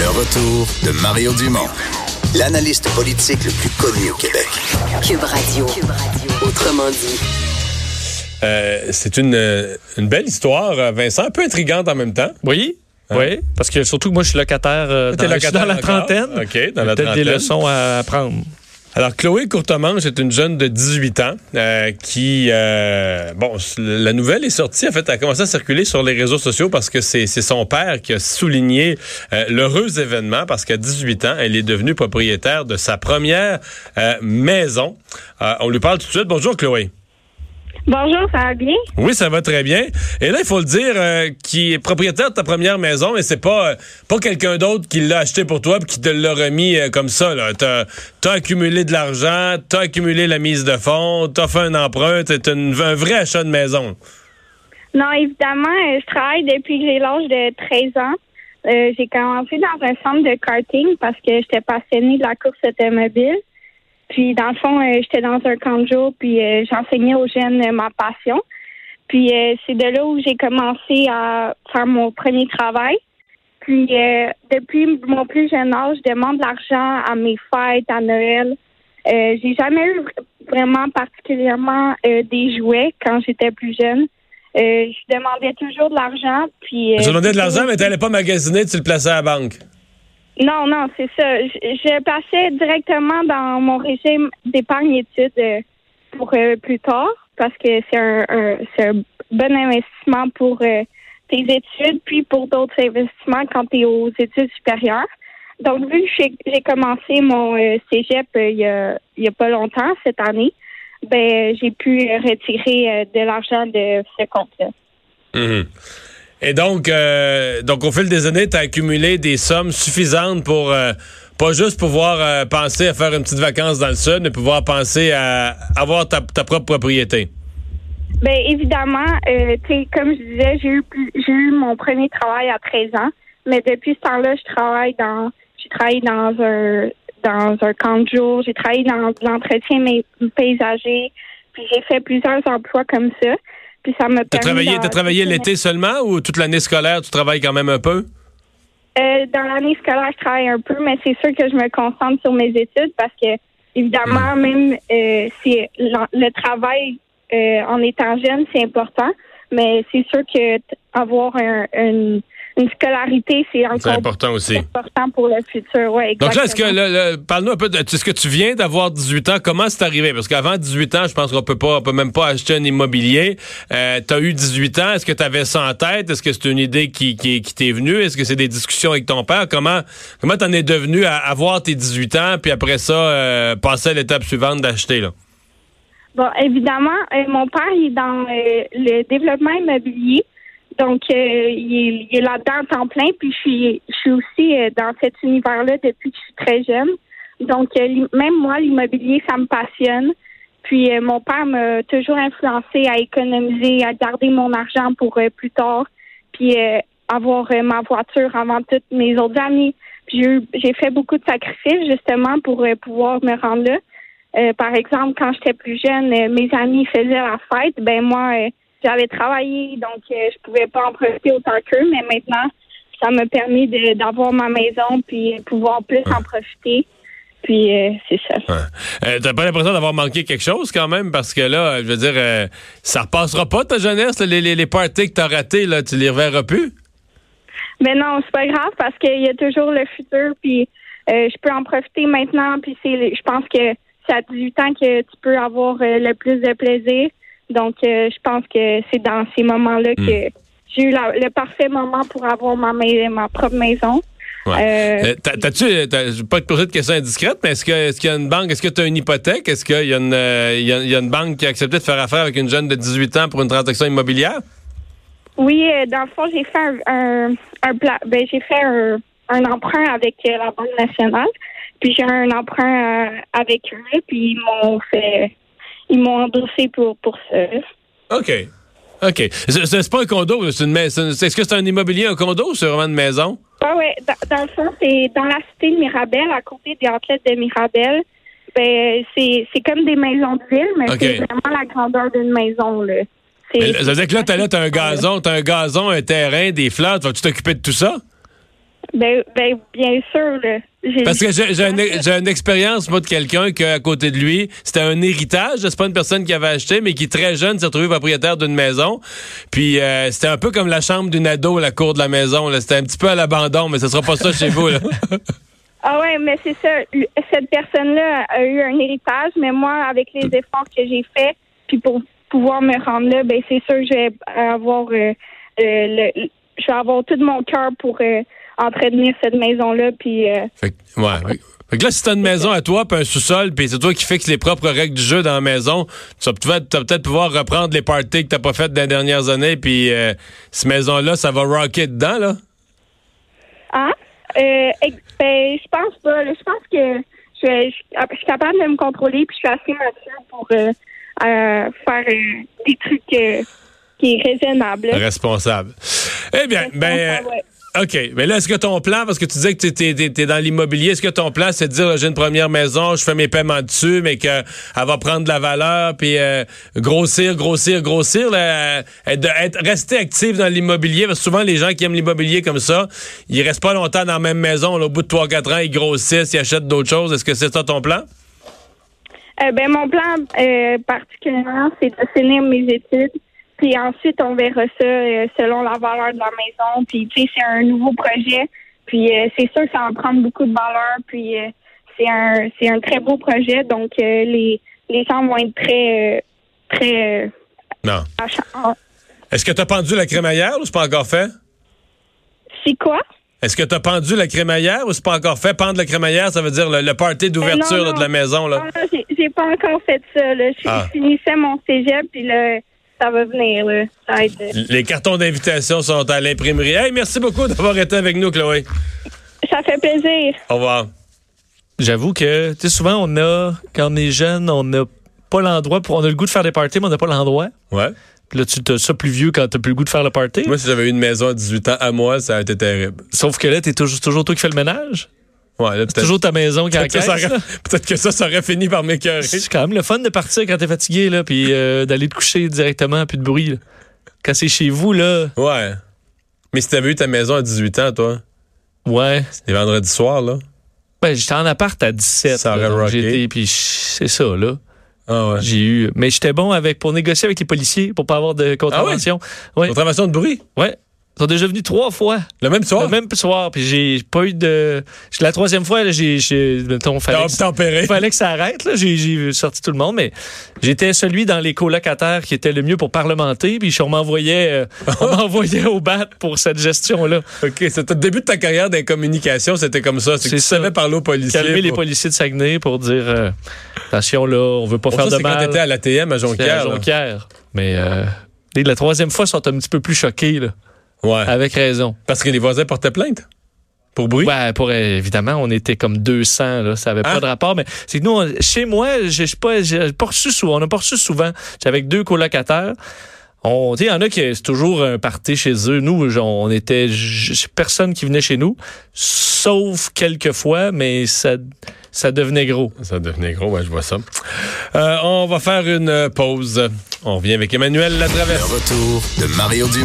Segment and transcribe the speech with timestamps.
[0.00, 1.68] Le retour de Mario Dumont,
[2.34, 4.46] l'analyste politique le plus connu au Québec.
[5.06, 5.66] Cube Radio.
[6.42, 7.20] Autrement dit.
[8.42, 9.34] Euh, c'est une,
[9.98, 12.30] une belle histoire, Vincent, un peu intrigante en même temps.
[12.44, 12.76] Oui.
[13.10, 13.16] Hein?
[13.18, 15.60] Oui, parce que surtout que moi, je suis locataire, euh, T'es dans, je suis locataire
[15.62, 16.06] dans la encore?
[16.06, 16.26] trentaine.
[16.40, 17.34] OK, dans la Peut-être des trentaine.
[17.34, 18.34] leçons à apprendre.
[18.96, 24.44] Alors, Chloé Courtemanche est une jeune de 18 ans euh, qui, euh, bon, la nouvelle
[24.44, 27.00] est sortie, en fait, elle a commencé à circuler sur les réseaux sociaux parce que
[27.00, 28.98] c'est son père qui a souligné
[29.32, 33.60] euh, l'heureux événement parce qu'à 18 ans, elle est devenue propriétaire de sa première
[33.96, 34.96] euh, maison.
[35.38, 36.26] On lui parle tout de suite.
[36.26, 36.90] Bonjour, Chloé.
[37.86, 38.74] Bonjour, ça va bien?
[38.98, 39.84] Oui, ça va très bien.
[40.20, 43.22] Et là, il faut le dire, euh, qui est propriétaire de ta première maison, et
[43.22, 43.74] c'est pas euh,
[44.08, 47.08] pas quelqu'un d'autre qui l'a acheté pour toi puis qui te l'a remis euh, comme
[47.08, 47.34] ça.
[47.58, 47.84] T'as
[48.26, 52.48] as accumulé de l'argent, t'as accumulé la mise de fonds, t'as fait un emprunt, c'est
[52.48, 53.96] un vrai achat de maison.
[54.94, 58.14] Non, évidemment, je travaille depuis que j'ai l'âge de 13 ans.
[58.64, 63.38] J'ai commencé dans un centre de karting parce que j'étais passionnée de la course automobile.
[64.10, 67.28] Puis, dans le fond, euh, j'étais dans un camp de jour, puis euh, j'enseignais aux
[67.28, 68.40] jeunes euh, ma passion.
[69.08, 69.32] Puis,
[69.66, 72.96] c'est de là où j'ai commencé à faire mon premier travail.
[73.60, 78.00] Puis, euh, depuis mon plus jeune âge, je demande de l'argent à mes fêtes, à
[78.00, 78.56] Noël.
[79.04, 80.04] J'ai jamais eu
[80.48, 84.06] vraiment particulièrement des jouets quand j'étais plus jeune.
[84.54, 86.46] Je demandais toujours de l'argent.
[86.60, 89.54] Puis, tu demandais de l'argent, mais t'allais pas magasiner, tu le plaçais à la banque.
[90.40, 91.40] Non, non, c'est ça.
[91.46, 95.60] Je, je passais directement dans mon régime d'épargne études euh,
[96.12, 100.82] pour euh, plus tard parce que c'est un, un- bon investissement pour euh,
[101.28, 105.06] tes études puis pour d'autres investissements quand tu es aux études supérieures.
[105.60, 109.92] Donc, vu que j'ai commencé mon euh, cégep il y, a, il a pas longtemps,
[110.04, 110.52] cette année,
[111.08, 114.68] ben j'ai pu retirer de l'argent de ce compte-là.
[115.34, 115.66] Mhm.
[116.42, 120.72] Et donc, euh, donc, au fil des années, tu as accumulé des sommes suffisantes pour
[120.72, 120.92] euh,
[121.38, 124.64] pas juste pouvoir euh, penser à faire une petite vacance dans le sud, mais pouvoir
[124.64, 127.28] penser à avoir ta, ta propre propriété.
[128.22, 129.56] Ben évidemment, euh,
[129.94, 130.82] comme je disais, j'ai eu
[131.14, 133.10] j'ai eu mon premier travail à 13 ans,
[133.46, 136.88] mais depuis ce temps-là, je travaille dans j'ai travaillé dans un
[137.22, 139.78] dans un camp de jour, j'ai travaillé dans l'entretien
[140.36, 141.12] paysager,
[141.52, 143.34] puis j'ai fait plusieurs emplois comme ça.
[143.82, 147.40] Puis ça m'a T'as travaillé, t'as travaillé l'été seulement ou toute l'année scolaire, tu travailles
[147.40, 148.04] quand même un peu?
[148.98, 152.20] Euh, dans l'année scolaire, je travaille un peu, mais c'est sûr que je me concentre
[152.22, 153.28] sur mes études parce que,
[153.74, 154.40] évidemment, Hmm.
[154.40, 156.98] même euh, si le travail
[157.32, 159.10] euh, en étant jeune, c'est important,
[159.52, 160.58] mais c'est sûr que
[160.92, 162.20] avoir un- une,
[162.60, 164.58] une scolarité, c'est encore important aussi.
[164.58, 165.92] important pour le futur.
[165.92, 169.28] Ouais, Donc là, est-ce que, parle-nous un peu de, est-ce que tu viens d'avoir 18
[169.28, 169.36] ans?
[169.42, 170.12] Comment c'est arrivé?
[170.12, 172.64] Parce qu'avant 18 ans, je pense qu'on peut pas, on peut même pas acheter un
[172.64, 173.36] immobilier.
[173.72, 174.92] Euh, t'as eu 18 ans.
[174.92, 176.10] Est-ce que tu avais ça en tête?
[176.10, 177.96] Est-ce que c'est une idée qui, qui, qui t'est venue?
[177.96, 179.46] Est-ce que c'est des discussions avec ton père?
[179.48, 179.80] Comment,
[180.20, 183.94] comment t'en es devenu à avoir tes 18 ans puis après ça, euh, passer à
[183.94, 185.10] l'étape suivante d'acheter, là?
[186.16, 190.24] Bon, évidemment, euh, mon père il est dans euh, le développement immobilier.
[190.78, 193.10] Donc, euh, il est, là-dedans à temps plein.
[193.18, 196.62] Puis, je suis, je suis aussi euh, dans cet univers-là depuis que je suis très
[196.62, 196.90] jeune.
[197.40, 200.12] Donc, euh, même moi, l'immobilier, ça me passionne.
[200.62, 205.50] Puis, euh, mon père m'a toujours influencé à économiser, à garder mon argent pour plus
[205.50, 205.86] tard.
[206.32, 206.56] Puis,
[207.08, 209.74] avoir ma voiture avant toutes mes autres amis.
[210.12, 213.78] J'ai fait beaucoup de sacrifices, justement, pour pouvoir me rendre là.
[214.36, 218.50] Euh, par exemple, quand j'étais plus jeune, mes amis faisaient la fête, ben moi, euh,
[218.82, 222.48] j'avais travaillé, donc euh, je pouvais pas en profiter autant qu'eux, mais maintenant,
[223.02, 226.86] ça m'a permis de- d'avoir ma maison puis pouvoir plus en profiter.
[227.42, 228.36] Puis euh, c'est ça.
[229.06, 231.10] Euh, T'as pas l'impression d'avoir manqué quelque chose quand même?
[231.10, 232.46] Parce que là, je veux dire, euh,
[232.82, 235.96] ça repassera pas ta jeunesse, là, les, les, les parties que t'as ratées, là, tu
[235.96, 236.72] les reverras plus?
[237.80, 240.68] Mais non, c'est pas grave parce qu'il y a toujours le futur, puis
[241.08, 243.72] euh, je peux en profiter maintenant, puis c'est, je pense que
[244.06, 247.08] c'est à 18 ans que tu peux avoir le plus de plaisir.
[247.50, 250.02] Donc, euh, je pense que c'est dans ces moments-là que
[250.76, 254.00] j'ai eu la- le parfait moment pour avoir ma, ma propre maison.
[254.46, 254.54] Ouais.
[254.54, 257.72] Euh, Euh, t'as- T'as-tu, je vais pas te poser de questions indiscrètes, mais est-ce que-
[257.72, 259.48] est-ce qu'il y a une banque, est-ce que tu as une hypothèque?
[259.48, 261.46] Est-ce qu'il y, a une, euh, il y a- il y a une banque qui
[261.46, 264.38] a accepté de faire affaire avec une jeune de 18 ans pour une transaction immobilière?
[265.36, 267.32] Oui, euh, dans le fond, j'ai fait un,
[267.62, 267.72] un,
[268.06, 268.98] ben, j'ai fait un,
[269.28, 271.28] un emprunt avec euh, la Banque nationale.
[271.80, 275.32] Puis j'ai un emprunt euh, avec eux, puis ils m'ont fait
[275.90, 277.36] ils m'ont endossé pour pour ça.
[278.16, 278.32] OK.
[279.02, 279.28] OK.
[279.48, 282.50] C'est pas un condo, c'est une mais- c'est- Est-ce que c'est un immobilier, un condo
[282.50, 283.38] ou c'est vraiment une maison?
[283.62, 286.86] Ah ouais, dans, dans le fond, c'est dans la cité de Mirabel, à côté des
[286.88, 288.02] athlètes de Mirabel.
[288.54, 292.82] Ben, c'est c'est comme des maisons de ville, mais c'est vraiment la grandeur d'une maison,
[292.82, 293.02] là.
[293.54, 296.02] Mais Ça veut dire que là, t'as là, t'as un gazon, t'as un gazon, un
[296.02, 297.96] terrain, des fleurs, tu vas-tu t'occuper de tout ça?
[298.94, 300.38] Ben, ben bien sûr.
[300.42, 300.58] Là.
[301.04, 304.48] Parce que j'ai une, j'ai une expérience, moi, de quelqu'un qui, à côté de lui,
[304.64, 305.58] c'était un héritage.
[305.60, 308.54] C'est pas une personne qui avait acheté, mais qui, très jeune, s'est retrouvé propriétaire d'une
[308.54, 309.00] maison.
[309.50, 312.50] Puis, euh, c'était un peu comme la chambre d'une ado, la cour de la maison.
[312.60, 314.68] C'était un petit peu à l'abandon, mais ce sera pas ça chez vous.
[314.68, 314.78] Là.
[315.82, 316.68] Ah ouais, mais c'est ça.
[317.32, 321.36] Cette personne-là a eu un héritage, mais moi, avec les efforts que j'ai faits,
[321.68, 325.14] puis pour pouvoir me rendre là, ben c'est sûr que je vais avoir, euh, euh,
[325.58, 326.28] le,
[326.58, 328.22] je vais avoir tout mon cœur pour euh,
[328.60, 330.28] entretenir cette maison-là, puis.
[330.30, 331.38] euh, Fait, que- ouais.
[331.70, 333.94] Fait, que- là, si t'as une maison à toi, puis un sous-sol, puis c'est toi
[333.94, 335.86] qui fixes les propres règles du jeu dans la maison,
[336.20, 339.56] tu vas peut-être pouvoir reprendre les parties que t'as pas faites dans les dernières années,
[339.56, 340.12] puis euh,
[340.50, 342.32] cette maison-là, ça va rocker dedans, là?
[343.72, 343.92] Ah,
[344.36, 344.70] euh,
[345.18, 346.24] ben, je pense pas.
[346.24, 347.02] Je pense que
[347.42, 350.72] je, je- je suis capable de me contrôler, puis je suis assez mature pour euh,
[351.24, 352.04] euh, faire
[352.66, 354.88] des trucs qui est raisonnable.
[354.92, 355.72] Responsable.
[356.42, 357.20] Eh bien, ben...
[357.78, 357.96] OK.
[358.16, 360.90] Mais là, est-ce que ton plan, parce que tu disais que tu es, dans l'immobilier,
[360.90, 363.62] est-ce que ton plan, c'est de dire, j'ai une première maison, je fais mes paiements
[363.62, 364.44] dessus, mais qu'elle
[364.74, 366.44] va prendre de la valeur, puis euh,
[366.74, 371.84] grossir, grossir, grossir, euh, être, rester actif dans l'immobilier, parce que souvent, les gens qui
[371.84, 372.88] aiment l'immobilier comme ça,
[373.28, 374.76] ils restent pas longtemps dans la même maison.
[374.76, 377.12] là, au bout de 3-4 ans, ils grossissent, ils achètent d'autres choses.
[377.12, 378.02] Est-ce que c'est ça ton plan?
[379.42, 380.16] Euh, ben, mon plan
[380.88, 383.12] particulièrement, c'est de finir mes études.
[383.60, 386.84] Puis ensuite, on verra ça euh, selon la valeur de la maison.
[386.88, 388.48] Puis, tu sais, c'est un nouveau projet.
[388.86, 390.96] Puis, euh, c'est sûr que ça va prendre beaucoup de valeur.
[391.06, 391.48] Puis, euh,
[391.98, 393.62] c'est un c'est un très beau projet.
[393.64, 396.24] Donc, les, les gens vont être très,
[396.72, 397.30] très
[397.84, 398.02] Non.
[399.30, 401.28] Est-ce que tu as pendu la crémaillère ou c'est pas encore fait?
[402.64, 403.00] C'est quoi?
[403.42, 405.54] Est-ce que tu as pendu la crémaillère ou c'est pas encore fait?
[405.56, 408.46] Pendre la crémaillère, ça veut dire le, le party d'ouverture de la maison.
[408.48, 408.58] Là.
[408.58, 410.34] Non, non, j'ai- pas encore fait ça.
[410.34, 410.50] Là.
[410.52, 410.84] Je, Ah.
[410.86, 412.58] je finissais mon cégep, puis là,
[413.00, 413.64] ça va venir.
[413.66, 413.84] Là.
[414.06, 416.72] Ça va être- Les cartons d'invitation sont à l'imprimerie.
[416.72, 418.64] Hey, merci beaucoup d'avoir été avec nous, Chloé.
[419.50, 420.34] Ça fait plaisir.
[420.48, 420.86] Au revoir.
[421.78, 424.84] J'avoue que, tu sais, souvent, on a, quand on est jeune, on n'a
[425.30, 425.96] pas l'endroit pour.
[425.96, 427.48] On a le goût de faire des parties, mais on n'a pas l'endroit.
[427.72, 427.88] Ouais.
[428.28, 430.10] Puis là, tu as ça plus vieux quand t'as plus le goût de faire le
[430.10, 430.44] party.
[430.46, 433.02] Moi, si j'avais eu une maison à 18 ans à moi, ça aurait été terrible.
[433.12, 435.08] Sauf que là, t'es toujours, toujours toi qui fais le ménage.
[435.60, 437.28] Ouais, là, C'est toujours ta maison qui peut-être encaisse.
[437.68, 439.22] peut-être que ça, ça aurait fini par m'écœurer.
[439.22, 442.14] C'est quand même le fun de partir quand t'es fatigué, là, puis euh, d'aller te
[442.14, 443.50] coucher directement, plus de bruit.
[443.50, 443.56] là.
[444.24, 445.74] Quand c'est chez vous, là, Ouais.
[446.54, 448.20] Mais si t'avais eu ta maison à 18 ans, toi,
[448.86, 449.24] ouais.
[449.46, 450.38] les vendredis soirs, là.
[451.02, 452.38] Ben, j'étais en appart à 17.
[452.38, 454.58] Ça là, aurait été, puis c'est ça, là.
[455.08, 455.38] Ah ouais.
[455.40, 455.90] J'ai eu.
[455.94, 459.18] Mais j'étais bon avec pour négocier avec les policiers pour pas avoir de contravention.
[459.56, 459.68] ouais.
[459.68, 460.42] Contravention de bruit?
[460.56, 460.76] ouais.
[461.16, 462.20] Ils sont déjà venus trois fois.
[462.40, 462.82] Le même soir?
[462.84, 463.50] Le même soir.
[463.50, 464.82] Puis j'ai pas eu de.
[465.20, 466.18] La troisième fois, là, j'ai.
[466.66, 468.64] Mettons, fallait, que, fallait que ça arrête.
[468.64, 468.72] là.
[468.74, 470.12] J'ai sorti tout le monde, mais
[470.62, 473.58] j'étais celui dans les colocataires qui était le mieux pour parlementer.
[473.58, 474.66] Puis on m'envoyait euh,
[475.00, 477.20] on m'envoyait au bat pour cette gestion-là.
[477.42, 480.16] OK, c'était le début de ta carrière des communications, c'était comme ça.
[480.16, 480.56] C'est que tu ça.
[480.56, 481.42] savais parler aux policiers.
[481.42, 483.30] Calmer les policiers de Saguenay pour dire euh,
[483.88, 485.46] attention là, on veut pas faire ça, de c'est quand mal.
[485.46, 486.62] t'étais à l'ATM à C'était à Jonquière.
[486.70, 487.28] Jonquière.
[487.52, 488.04] Mais euh,
[488.56, 490.48] la troisième fois, ils sont un petit peu plus choqués, là,
[491.02, 491.24] Ouais.
[491.26, 491.94] avec raison.
[492.06, 493.22] Parce que les voisins portaient plainte?
[493.94, 494.24] Pour bruit?
[494.26, 497.14] Ouais, pour, évidemment, on était comme 200, là, ça avait Hein?
[497.14, 500.30] pas de rapport, mais c'est que nous, on- chez moi, j'ai pas, j'ai pas reçu
[500.30, 501.32] souvent, on n'a pas reçu souvent.
[501.54, 502.72] J'étais avec deux colocataires.
[503.42, 505.80] On, tu sais, il y en a qui, c'est toujours un party chez eux.
[505.80, 506.88] Nous, genre, on était,
[507.54, 508.54] personne qui venait chez nous,
[508.92, 511.36] sauf quelques fois, mais ça,
[511.90, 512.70] ça devenait gros.
[512.82, 513.96] Ça devenait gros, ouais, je vois ça.
[514.76, 516.68] Euh, on va faire une pause.
[517.02, 518.46] On revient avec Emmanuel Latraverse.
[518.50, 519.78] Le retour de Mario Dumont.